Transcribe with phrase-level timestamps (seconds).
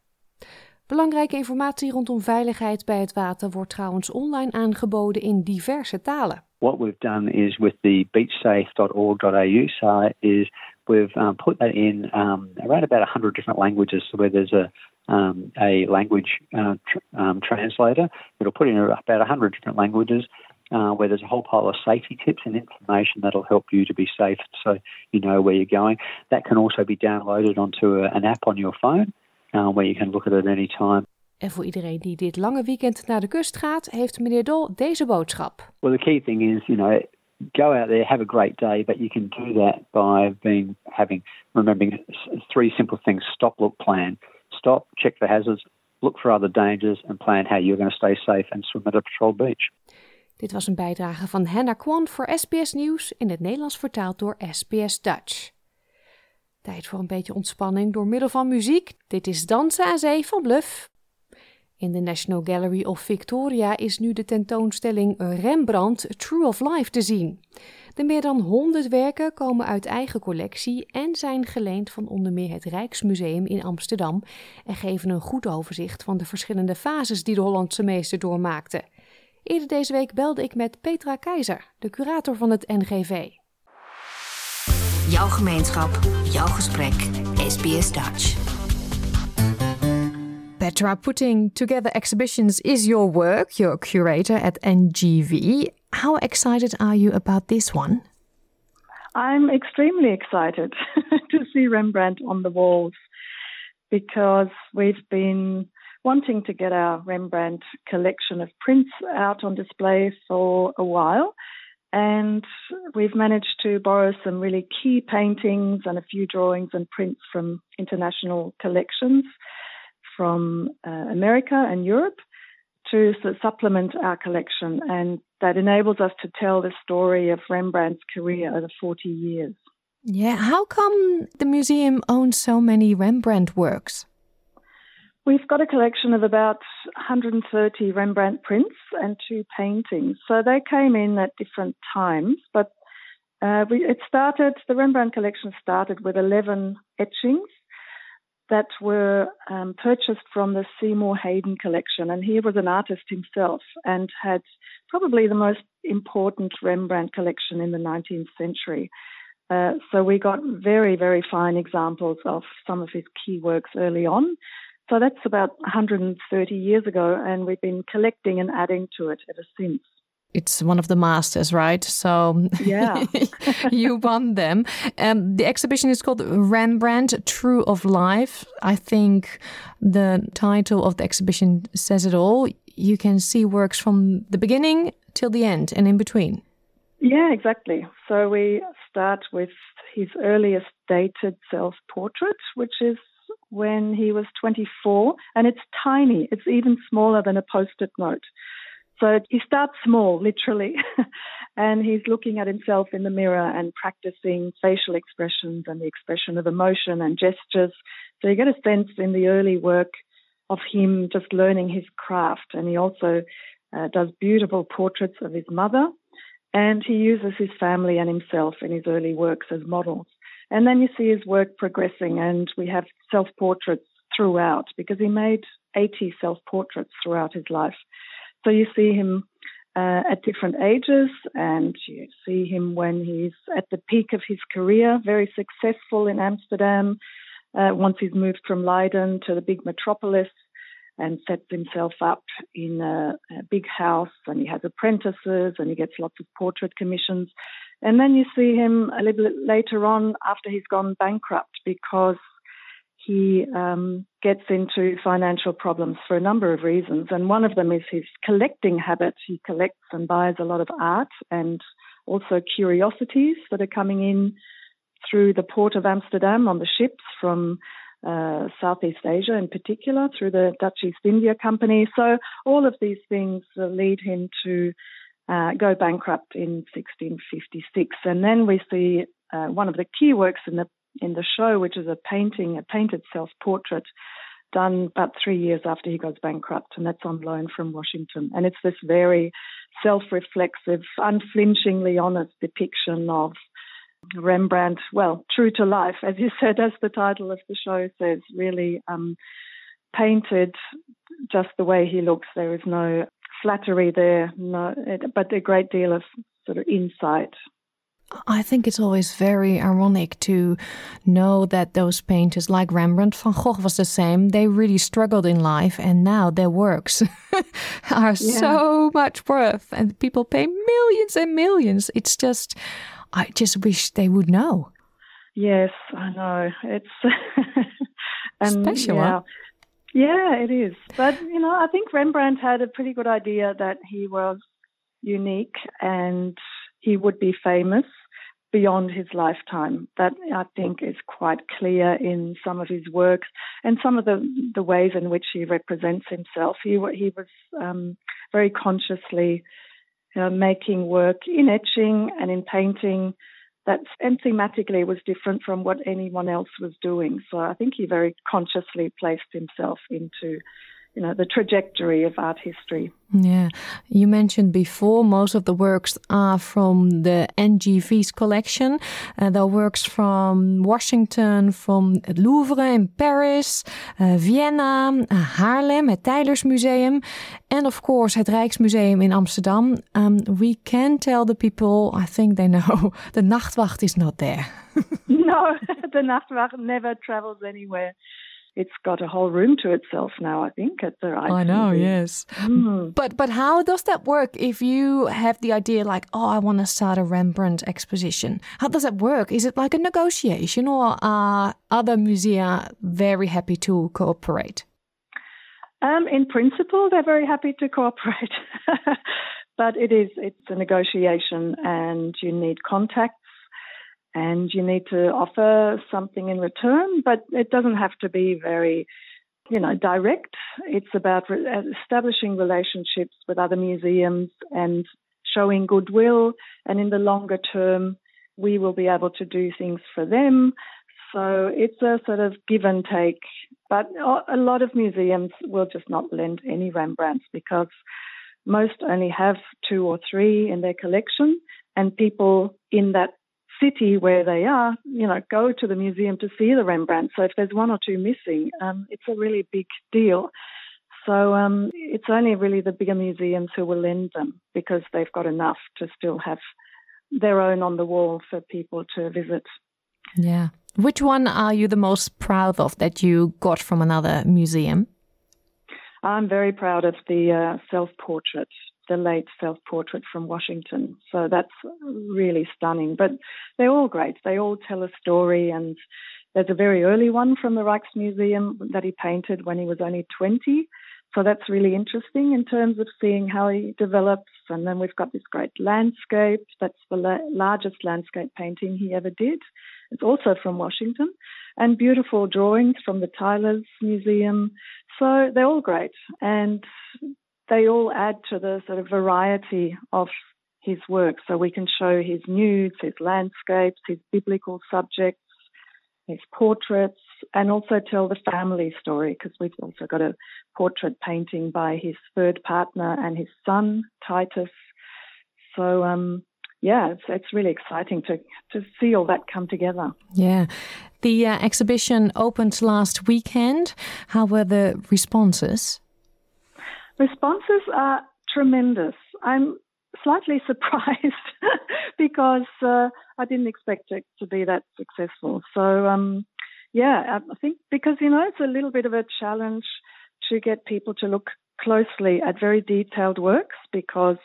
[0.86, 6.44] Belangrijke informatie rondom veiligheid bij het water wordt trouwens online aangeboden in diverse talen.
[6.58, 10.50] What we've done is with the beachsafe.org.au site is
[10.84, 14.70] we've um, put that in um, around about 100 different languages so where there's a
[15.12, 18.08] um, a language uh, tr- um, translator.
[18.40, 20.24] It'll put in about 100 different languages
[20.72, 23.94] uh, where there's a whole pile of safety tips and information that'll help you to
[23.94, 24.78] be safe so
[25.12, 25.98] you know where you're going.
[26.30, 29.12] That can also be downloaded onto a, an app on your phone
[29.52, 31.06] uh, where you can look at it any time.
[31.38, 35.06] En voor iedereen die dit lange weekend naar de kust gaat, heeft meneer Dol deze
[35.06, 35.72] boodschap.
[35.80, 37.02] Well, the key thing is, you know,
[37.52, 41.22] go out there, have a great day, but you can do that by being having
[41.52, 42.04] remembering
[42.48, 44.18] three simple things: stop, look, plan.
[44.62, 45.64] Stop, check the hazards,
[46.00, 48.94] look for other dangers, and plan how you're going to stay safe and swim at
[48.94, 49.70] a patrol beach.
[50.36, 54.36] Dit was een bijdrage van Hannah Kwan voor SBS Nieuws in het Nederlands vertaald door
[54.50, 55.50] SBS Dutch.
[56.60, 58.92] Tijd voor een beetje ontspanning door middel van muziek.
[59.06, 60.91] Dit is Dansen aan Zee van Bluff.
[61.82, 67.00] In de National Gallery of Victoria is nu de tentoonstelling Rembrandt True of Life te
[67.00, 67.40] zien.
[67.94, 72.50] De meer dan 100 werken komen uit eigen collectie en zijn geleend van onder meer
[72.50, 74.22] het Rijksmuseum in Amsterdam
[74.64, 78.82] en geven een goed overzicht van de verschillende fases die de Hollandse meester doormaakte.
[79.42, 83.28] Eerder deze week belde ik met Petra Keizer, de curator van het NGV.
[85.08, 86.94] Jouw gemeenschap, jouw gesprek,
[87.36, 88.41] SBS Dutch.
[90.62, 93.58] Petra, putting together exhibitions is your work.
[93.58, 95.72] You're a curator at NGV.
[95.92, 98.02] How excited are you about this one?
[99.16, 100.72] I'm extremely excited
[101.32, 102.92] to see Rembrandt on the walls
[103.90, 105.66] because we've been
[106.04, 111.34] wanting to get our Rembrandt collection of prints out on display for a while.
[111.92, 112.44] And
[112.94, 117.60] we've managed to borrow some really key paintings and a few drawings and prints from
[117.80, 119.24] international collections
[120.16, 122.18] from uh, America and Europe
[122.90, 124.80] to supplement our collection.
[124.88, 129.54] And that enables us to tell the story of Rembrandt's career over 40 years.
[130.04, 134.04] Yeah, how come the museum owns so many Rembrandt works?
[135.24, 136.58] We've got a collection of about
[136.96, 140.16] 130 Rembrandt prints and two paintings.
[140.26, 142.72] So they came in at different times, but
[143.40, 147.48] uh, we, it started, the Rembrandt collection started with 11 etchings
[148.52, 152.10] that were um, purchased from the Seymour Hayden collection.
[152.10, 154.42] And he was an artist himself and had
[154.90, 158.90] probably the most important Rembrandt collection in the 19th century.
[159.48, 164.04] Uh, so we got very, very fine examples of some of his key works early
[164.04, 164.36] on.
[164.90, 169.46] So that's about 130 years ago, and we've been collecting and adding to it ever
[169.58, 169.80] since.
[170.34, 171.84] It's one of the masters, right?
[171.84, 173.04] So yeah,
[173.72, 174.64] you won them.
[174.98, 178.44] Um, the exhibition is called Rembrandt: True of Life.
[178.62, 179.40] I think
[179.80, 182.48] the title of the exhibition says it all.
[182.74, 186.42] You can see works from the beginning till the end, and in between.
[187.00, 187.86] Yeah, exactly.
[188.08, 189.50] So we start with
[189.94, 192.96] his earliest dated self-portrait, which is
[193.50, 196.28] when he was 24, and it's tiny.
[196.30, 198.22] It's even smaller than a post it note.
[199.02, 200.76] So he starts small, literally,
[201.56, 206.38] and he's looking at himself in the mirror and practicing facial expressions and the expression
[206.38, 207.72] of emotion and gestures.
[208.20, 209.90] So you get a sense in the early work
[210.48, 212.52] of him just learning his craft.
[212.52, 213.22] And he also
[213.76, 215.88] uh, does beautiful portraits of his mother,
[216.54, 220.06] and he uses his family and himself in his early works as models.
[220.48, 225.08] And then you see his work progressing, and we have self portraits throughout because he
[225.08, 225.40] made
[225.74, 227.74] 80 self portraits throughout his life.
[228.44, 229.24] So you see him
[229.74, 234.38] uh, at different ages, and you see him when he's at the peak of his
[234.52, 236.98] career, very successful in Amsterdam.
[237.56, 240.28] Uh, once he's moved from Leiden to the big metropolis
[240.98, 242.22] and sets himself up
[242.54, 246.76] in a, a big house, and he has apprentices, and he gets lots of portrait
[246.76, 247.30] commissions.
[247.80, 252.16] And then you see him a little bit later on after he's gone bankrupt because
[253.04, 257.08] he um, gets into financial problems for a number of reasons.
[257.10, 259.14] And one of them is his collecting habit.
[259.26, 261.60] He collects and buys a lot of art and
[262.06, 264.34] also curiosities that are coming in
[265.10, 267.58] through the port of Amsterdam on the ships from
[268.06, 271.88] uh, Southeast Asia in particular, through the Dutch East India Company.
[271.96, 274.72] So all of these things lead him to
[275.28, 277.96] uh, go bankrupt in 1656.
[278.04, 280.66] And then we see uh, one of the key works in the
[281.00, 283.84] in the show, which is a painting, a painted self portrait
[284.52, 288.30] done about three years after he goes bankrupt, and that's on loan from Washington.
[288.34, 289.32] And it's this very
[289.82, 293.32] self reflexive, unflinchingly honest depiction of
[294.16, 298.18] Rembrandt, well, true to life, as you said, as the title of the show says,
[298.36, 299.16] really um,
[299.96, 300.54] painted
[301.30, 302.26] just the way he looks.
[302.34, 303.06] There is no
[303.42, 304.74] flattery there, no,
[305.14, 306.02] but a great deal of
[306.46, 307.34] sort of insight
[308.26, 310.56] I think it's always very ironic to
[311.06, 314.30] know that those painters, like Rembrandt, Van Gogh was the same.
[314.30, 317.02] They really struggled in life, and now their works
[317.90, 318.38] are yeah.
[318.38, 321.90] so much worth, and people pay millions and millions.
[321.94, 322.56] It's just,
[323.12, 324.70] I just wish they would know.
[325.34, 326.50] Yes, I know.
[326.64, 326.86] It's
[328.52, 328.96] special.
[328.96, 329.20] Yeah.
[329.94, 330.74] yeah, it is.
[330.96, 334.38] But you know, I think Rembrandt had a pretty good idea that he was
[335.00, 336.36] unique and
[336.80, 337.84] he would be famous
[338.52, 339.88] beyond his lifetime.
[339.96, 343.28] That I think is quite clear in some of his works
[343.64, 344.22] and some of the
[344.54, 346.56] the ways in which he represents himself.
[346.62, 347.26] He he was
[347.60, 347.96] um,
[348.32, 349.42] very consciously
[350.14, 353.14] uh, making work in etching and in painting
[353.66, 357.20] that and thematically was different from what anyone else was doing.
[357.30, 360.40] So I think he very consciously placed himself into
[360.94, 362.92] you know the trajectory of art history.
[363.12, 363.48] Yeah,
[363.88, 368.78] you mentioned before most of the works are from the NGV's collection.
[369.18, 373.64] Uh, there are works from Washington, from het Louvre in Paris,
[374.00, 377.02] uh, Vienna, uh, Haarlem, het Teylers Museum,
[377.48, 379.76] and of course het Rijksmuseum in Amsterdam.
[379.92, 384.46] Um, we can tell the people, I think they know, the Nachtwacht is not there.
[385.06, 385.56] no,
[385.92, 387.94] the Nachtwacht never travels anywhere
[388.54, 390.42] it's got a whole room to itself now.
[390.42, 391.30] I think at the right.
[391.30, 392.26] I know, yes.
[392.32, 392.94] Mm.
[392.94, 394.36] But but how does that work?
[394.36, 398.68] If you have the idea, like, oh, I want to start a Rembrandt exposition, how
[398.68, 399.32] does that work?
[399.32, 404.64] Is it like a negotiation, or are other musea very happy to cooperate?
[405.80, 408.32] Um, in principle, they're very happy to cooperate,
[409.56, 413.21] but it is it's a negotiation, and you need contacts
[414.14, 418.86] and you need to offer something in return, but it doesn't have to be very,
[419.50, 420.34] you know, direct.
[420.66, 421.46] It's about re-
[421.82, 424.84] establishing relationships with other museums and
[425.34, 426.32] showing goodwill.
[426.66, 427.96] And in the longer term,
[428.36, 430.52] we will be able to do things for them.
[431.14, 433.20] So it's a sort of give and take.
[433.68, 433.86] But
[434.28, 437.68] a lot of museums will just not lend any Rembrandts because
[438.44, 439.36] most only have
[439.68, 441.40] two or three in their collection,
[441.76, 443.10] and people in that
[443.62, 447.12] city where they are, you know, go to the museum to see the Rembrandt.
[447.16, 450.30] So if there's one or two missing, um, it's a really big deal.
[451.06, 455.26] So um, it's only really the bigger museums who will lend them because they've got
[455.26, 456.38] enough to still have
[457.10, 459.44] their own on the wall for people to visit.
[460.16, 460.48] Yeah.
[460.76, 464.86] Which one are you the most proud of that you got from another museum?
[466.02, 468.48] I'm very proud of the uh, self portrait
[468.88, 470.96] the late self portrait from Washington.
[471.10, 472.96] So that's really stunning.
[472.96, 473.12] But
[473.58, 474.16] they're all great.
[474.24, 475.50] They all tell a story.
[475.50, 475.76] And
[476.34, 480.06] there's a very early one from the Rijksmuseum that he painted when he was only
[480.18, 480.68] 20.
[481.14, 484.32] So that's really interesting in terms of seeing how he develops.
[484.48, 486.40] And then we've got this great landscape.
[486.60, 489.40] That's the la- largest landscape painting he ever did.
[489.90, 491.12] It's also from Washington.
[491.58, 494.52] And beautiful drawings from the Tyler's Museum.
[494.98, 495.90] So they're all great.
[496.22, 496.64] And
[497.52, 500.08] they all add to the sort of variety of
[500.62, 501.16] his work.
[501.28, 505.20] So we can show his nudes, his landscapes, his biblical subjects,
[506.06, 507.00] his portraits,
[507.34, 510.14] and also tell the family story because we've also got a
[510.56, 514.48] portrait painting by his third partner and his son, Titus.
[515.54, 516.22] So, um,
[516.62, 518.16] yeah, it's, it's really exciting to,
[518.52, 519.92] to see all that come together.
[520.14, 520.46] Yeah.
[521.02, 523.74] The uh, exhibition opened last weekend.
[524.08, 525.81] How were the responses?
[527.02, 528.94] Responses are tremendous.
[529.24, 529.58] I'm
[530.04, 531.28] slightly surprised
[531.98, 535.42] because uh, I didn't expect it to be that successful.
[535.52, 536.24] So, um,
[536.72, 539.64] yeah, I think because, you know, it's a little bit of a challenge
[540.30, 544.18] to get people to look closely at very detailed works because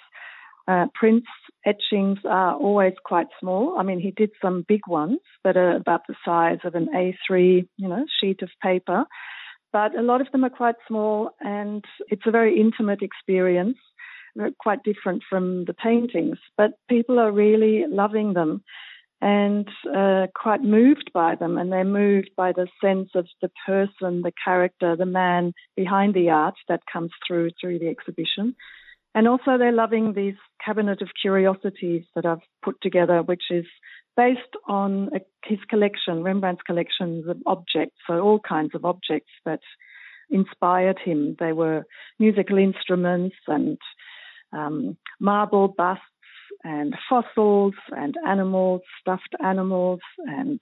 [0.67, 1.25] uh, Prince
[1.65, 3.75] etchings are always quite small.
[3.79, 7.67] I mean, he did some big ones that are about the size of an A3,
[7.77, 9.05] you know, sheet of paper
[9.73, 13.77] but a lot of them are quite small and it's a very intimate experience,
[14.59, 16.37] quite different from the paintings.
[16.57, 18.63] But people are really loving them
[19.19, 24.21] and uh, quite moved by them, and they're moved by the sense of the person,
[24.21, 28.55] the character, the man behind the art that comes through through the exhibition.
[29.15, 33.65] And also, they're loving these cabinet of curiosities that I've put together, which is
[34.17, 35.11] based on
[35.45, 39.61] his collection, Rembrandt's collections of objects, so all kinds of objects that
[40.29, 41.37] inspired him.
[41.39, 41.85] They were
[42.19, 43.77] musical instruments and
[44.51, 46.03] um, marble busts
[46.63, 50.59] and fossils and animals, stuffed animals, and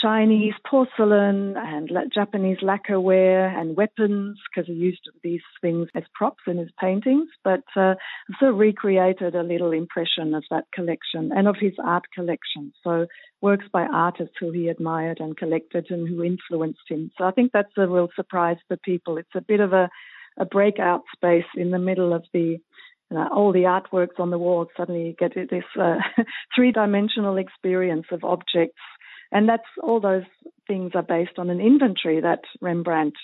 [0.00, 6.58] Chinese porcelain and Japanese lacquerware and weapons because he used these things as props in
[6.58, 7.28] his paintings.
[7.44, 7.94] But uh,
[8.40, 12.72] so recreated a little impression of that collection and of his art collection.
[12.84, 13.06] So
[13.40, 17.10] works by artists who he admired and collected and who influenced him.
[17.16, 19.16] So I think that's a real surprise for people.
[19.18, 19.88] It's a bit of a,
[20.38, 22.58] a breakout space in the middle of the
[23.14, 24.68] uh, all the artworks on the walls.
[24.76, 25.96] Suddenly get this uh,
[26.54, 28.80] three dimensional experience of objects.
[29.30, 30.24] And that's all those
[30.66, 33.14] things are based on an inventory that Rembrandt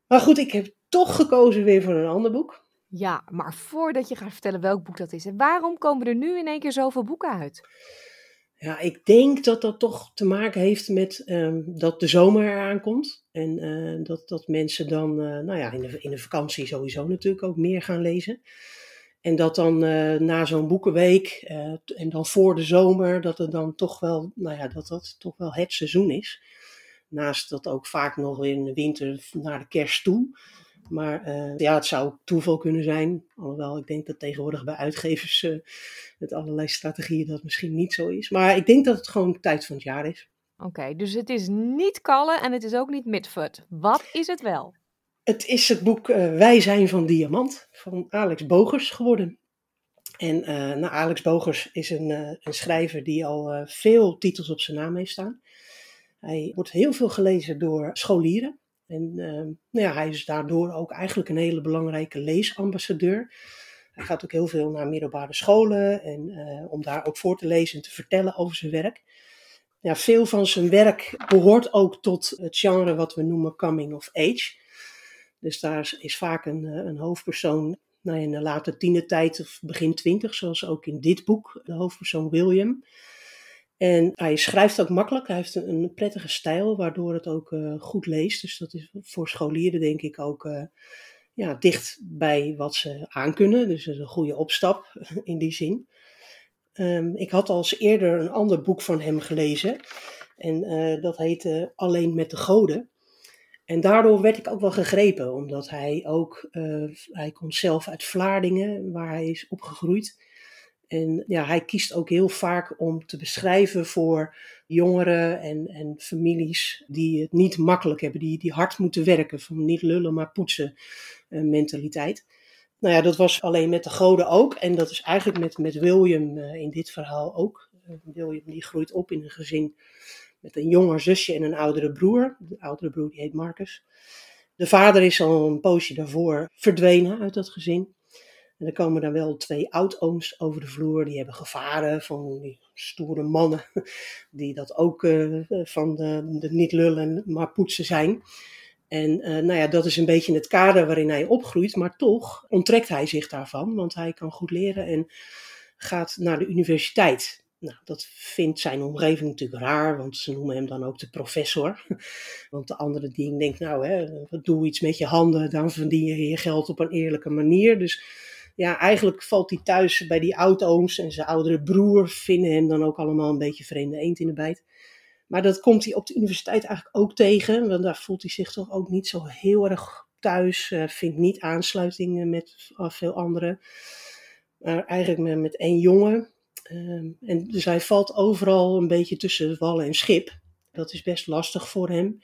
[0.06, 2.66] Maar goed, ik heb toch gekozen weer voor een ander boek.
[2.86, 6.46] Ja, maar voordat je gaat vertellen welk boek dat is, waarom komen er nu in
[6.46, 7.60] één keer zoveel boeken uit?
[8.60, 12.80] Ja, ik denk dat dat toch te maken heeft met um, dat de zomer eraan
[12.80, 13.24] komt.
[13.30, 17.06] En uh, dat, dat mensen dan, uh, nou ja, in de, in de vakantie sowieso
[17.06, 18.40] natuurlijk ook meer gaan lezen.
[19.20, 21.44] En dat dan uh, na zo'n boekenweek
[21.96, 25.36] en dan voor de zomer, dat het dan toch wel, nou ja, dat dat toch
[25.36, 26.42] wel het seizoen is.
[27.08, 30.38] Naast dat ook vaak nog in de winter naar de kerst toe.
[30.88, 33.24] Maar uh, ja, het zou toeval kunnen zijn.
[33.36, 35.58] Alhoewel ik denk dat tegenwoordig bij uitgevers uh,
[36.18, 38.30] met allerlei strategieën dat misschien niet zo is.
[38.30, 40.30] Maar ik denk dat het gewoon tijd van het jaar is.
[40.56, 43.66] Oké, okay, dus het is niet Kalle en het is ook niet Midford.
[43.68, 44.74] Wat is het wel?
[45.22, 49.38] Het is het boek uh, Wij zijn van Diamant van Alex Bogers geworden.
[50.16, 50.40] En
[50.80, 52.10] nou, Alex Bogers is een,
[52.40, 55.40] een schrijver die al veel titels op zijn naam heeft staan.
[56.20, 58.58] Hij wordt heel veel gelezen door scholieren.
[58.88, 59.32] En uh,
[59.70, 63.34] nou ja, hij is daardoor ook eigenlijk een hele belangrijke leesambassadeur.
[63.92, 67.46] Hij gaat ook heel veel naar middelbare scholen en uh, om daar ook voor te
[67.46, 69.02] lezen en te vertellen over zijn werk.
[69.80, 74.10] Ja, veel van zijn werk behoort ook tot het genre wat we noemen coming of
[74.12, 74.56] age.
[75.38, 79.94] Dus daar is vaak een, eh, een hoofdpersoon nou, in de late tienertijd of begin
[79.94, 82.84] twintig, zoals ook in dit boek, de hoofdpersoon William.
[83.78, 85.26] En hij schrijft ook makkelijk.
[85.26, 88.40] Hij heeft een, prettige stijl, waardoor het ook uh, goed leest.
[88.40, 90.62] Dus dat is voor scholieren denk ik ook uh,
[91.34, 93.68] ja, dicht bij wat ze aankunnen.
[93.68, 94.84] Dus een goede opstap
[95.24, 95.88] in die zin.
[96.72, 99.80] Um, ik had al eens eerder een ander boek van hem gelezen.
[100.36, 102.90] En uh, dat heette Alleen met de Goden.
[103.64, 106.48] En daardoor werd ik ook wel gegrepen, omdat hij ook,
[107.10, 110.16] hij komt zelf uit Vlaardingen, waar hij is opgegroeid.
[110.88, 114.36] En ja, hij kiest ook heel vaak om te beschrijven voor
[114.66, 119.64] jongeren en, en families die het niet makkelijk hebben, die, die hard moeten werken, van
[119.64, 120.74] niet lullen maar poetsen
[121.28, 122.26] uh, mentaliteit.
[122.78, 124.54] Nou ja, dat was alleen met de goden ook.
[124.54, 127.70] En dat is eigenlijk met, met William uh, in dit verhaal ook.
[127.88, 129.74] Uh, William die groeit op in een gezin
[130.40, 132.36] met een jonger zusje en een oudere broer.
[132.38, 133.84] De oudere broer die heet Marcus.
[134.54, 137.94] De vader is al een poosje daarvoor verdwenen uit dat gezin.
[138.58, 141.04] En er komen dan wel twee oud-ooms over de vloer.
[141.04, 143.64] Die hebben gevaren van die stoere mannen.
[144.30, 148.22] Die dat ook uh, van de, de, niet lullen, maar poetsen zijn.
[148.88, 151.76] En uh, nou ja, dat is een beetje het kader waarin hij opgroeit.
[151.76, 153.74] Maar toch onttrekt hij zich daarvan.
[153.74, 155.06] Want hij kan goed leren en
[155.76, 157.46] gaat naar de universiteit.
[157.60, 161.84] Nou, dat vindt zijn omgeving natuurlijk raar, want ze noemen hem dan ook de professor.
[162.50, 164.06] Want de andere die denkt, nou, hè,
[164.42, 167.78] doe iets met je handen, dan verdien je je geld op een eerlijke manier.
[167.78, 168.02] Dus
[168.58, 172.84] ja, eigenlijk valt hij thuis bij die oudooms en zijn oudere broer vinden hem dan
[172.84, 174.64] ook allemaal een beetje vreemde eend in de bijt.
[175.26, 178.52] Maar dat komt hij op de universiteit eigenlijk ook tegen, want daar voelt hij zich
[178.52, 183.60] toch ook niet zo heel erg thuis, uh, vindt niet aansluiting met veel anderen.
[184.58, 186.30] Maar eigenlijk met, met één jongen.
[186.62, 190.38] Ehm, en dus hij valt overal een beetje tussen wallen en schip.
[190.72, 192.22] Dat is best lastig voor hem.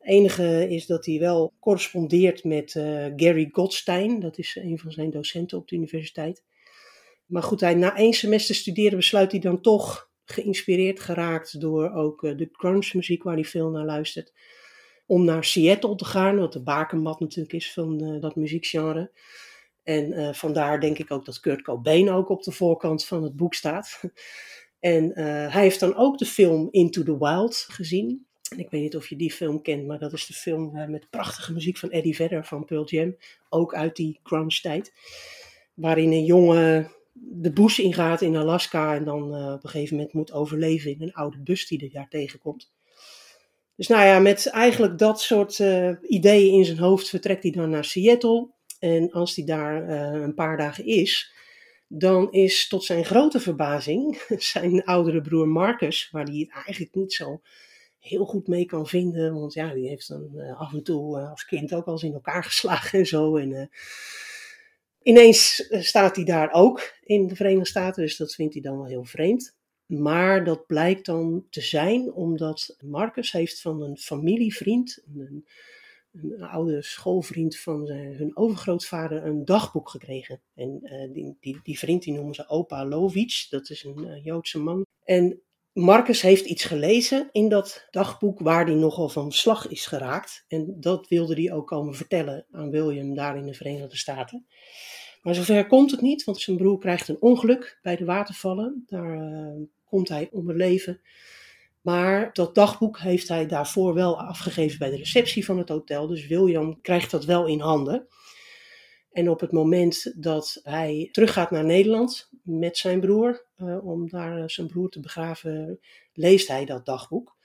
[0.00, 4.20] Enige is dat hij wel correspondeert met uh, Gary Goldstein.
[4.20, 6.44] Dat is een van zijn docenten op de universiteit.
[7.26, 12.22] Maar goed, hij, na één semester studeren besluit hij dan toch geïnspireerd geraakt door ook
[12.22, 14.32] uh, de grunge muziek waar hij veel naar luistert.
[15.06, 19.10] Om naar Seattle te gaan, wat de bakermat natuurlijk is van dat muziekgenre.
[19.82, 23.54] En vandaar denk ik ook dat Kurt Cobain ook op de voorkant van het boek
[23.54, 24.00] staat.
[24.78, 25.10] en
[25.50, 28.28] hij heeft dan ook de film Into the Wild gezien.
[28.56, 31.52] Ik weet niet of je die film kent, maar dat is de film met prachtige
[31.52, 33.16] muziek van Eddie Vedder van Pearl Jam.
[33.48, 34.92] Ook uit die grunge tijd.
[35.74, 40.14] Waarin een jongen de bush ingaat in Alaska en dan uh, op een gegeven moment
[40.14, 42.70] moet overleven in een oude bus die er daar tegenkomt.
[43.76, 47.70] Dus nou ja, met eigenlijk dat soort uh, ideeën in zijn hoofd vertrekt hij dan
[47.70, 48.48] naar Seattle.
[48.78, 51.32] En als hij daar een paar dagen is,
[51.88, 54.22] dan is tot zijn grote verbazing
[54.52, 57.40] zijn oudere broer Marcus, waar hij het eigenlijk niet zo
[58.00, 59.34] heel goed mee kan vinden.
[59.34, 62.44] Want ja, die heeft dan af en toe als kind ook al eens in elkaar
[62.44, 63.36] geslagen en zo.
[63.36, 63.70] En
[65.02, 68.76] Ineens eh, staat hij daar ook in de Verenigde Staten, dus dat vindt hij dan
[68.76, 69.56] wel heel vreemd.
[69.86, 75.46] Maar dat blijkt dan te zijn omdat Marcus heeft van een familievriend, een,
[76.12, 80.40] een oude schoolvriend van zijn, hun overgrootvader, een dagboek gekregen.
[80.54, 80.80] En
[81.12, 84.86] die, die, die, vriend die noemen ze opa Lovic, dat is een Joodse man.
[85.04, 85.40] En
[85.72, 90.44] Marcus heeft iets gelezen in dat dagboek waar hij nogal van slag is geraakt.
[90.48, 94.46] En dat wilde hij ook komen vertellen aan William daar in de Verenigde Staten.
[95.22, 98.84] Maar zover komt het niet, want zijn broer krijgt een ongeluk bij de watervallen.
[98.86, 101.00] Daar uh, komt hij om het leven.
[101.80, 106.06] Maar dat dagboek heeft hij daarvoor wel afgegeven bij de receptie van het hotel.
[106.06, 108.06] Dus William krijgt dat wel in handen.
[109.12, 114.50] En op het moment dat hij teruggaat naar Nederland met zijn broer, uh, om daar
[114.50, 115.80] zijn broer te begraven,
[116.12, 117.36] leest hij dat dagboek.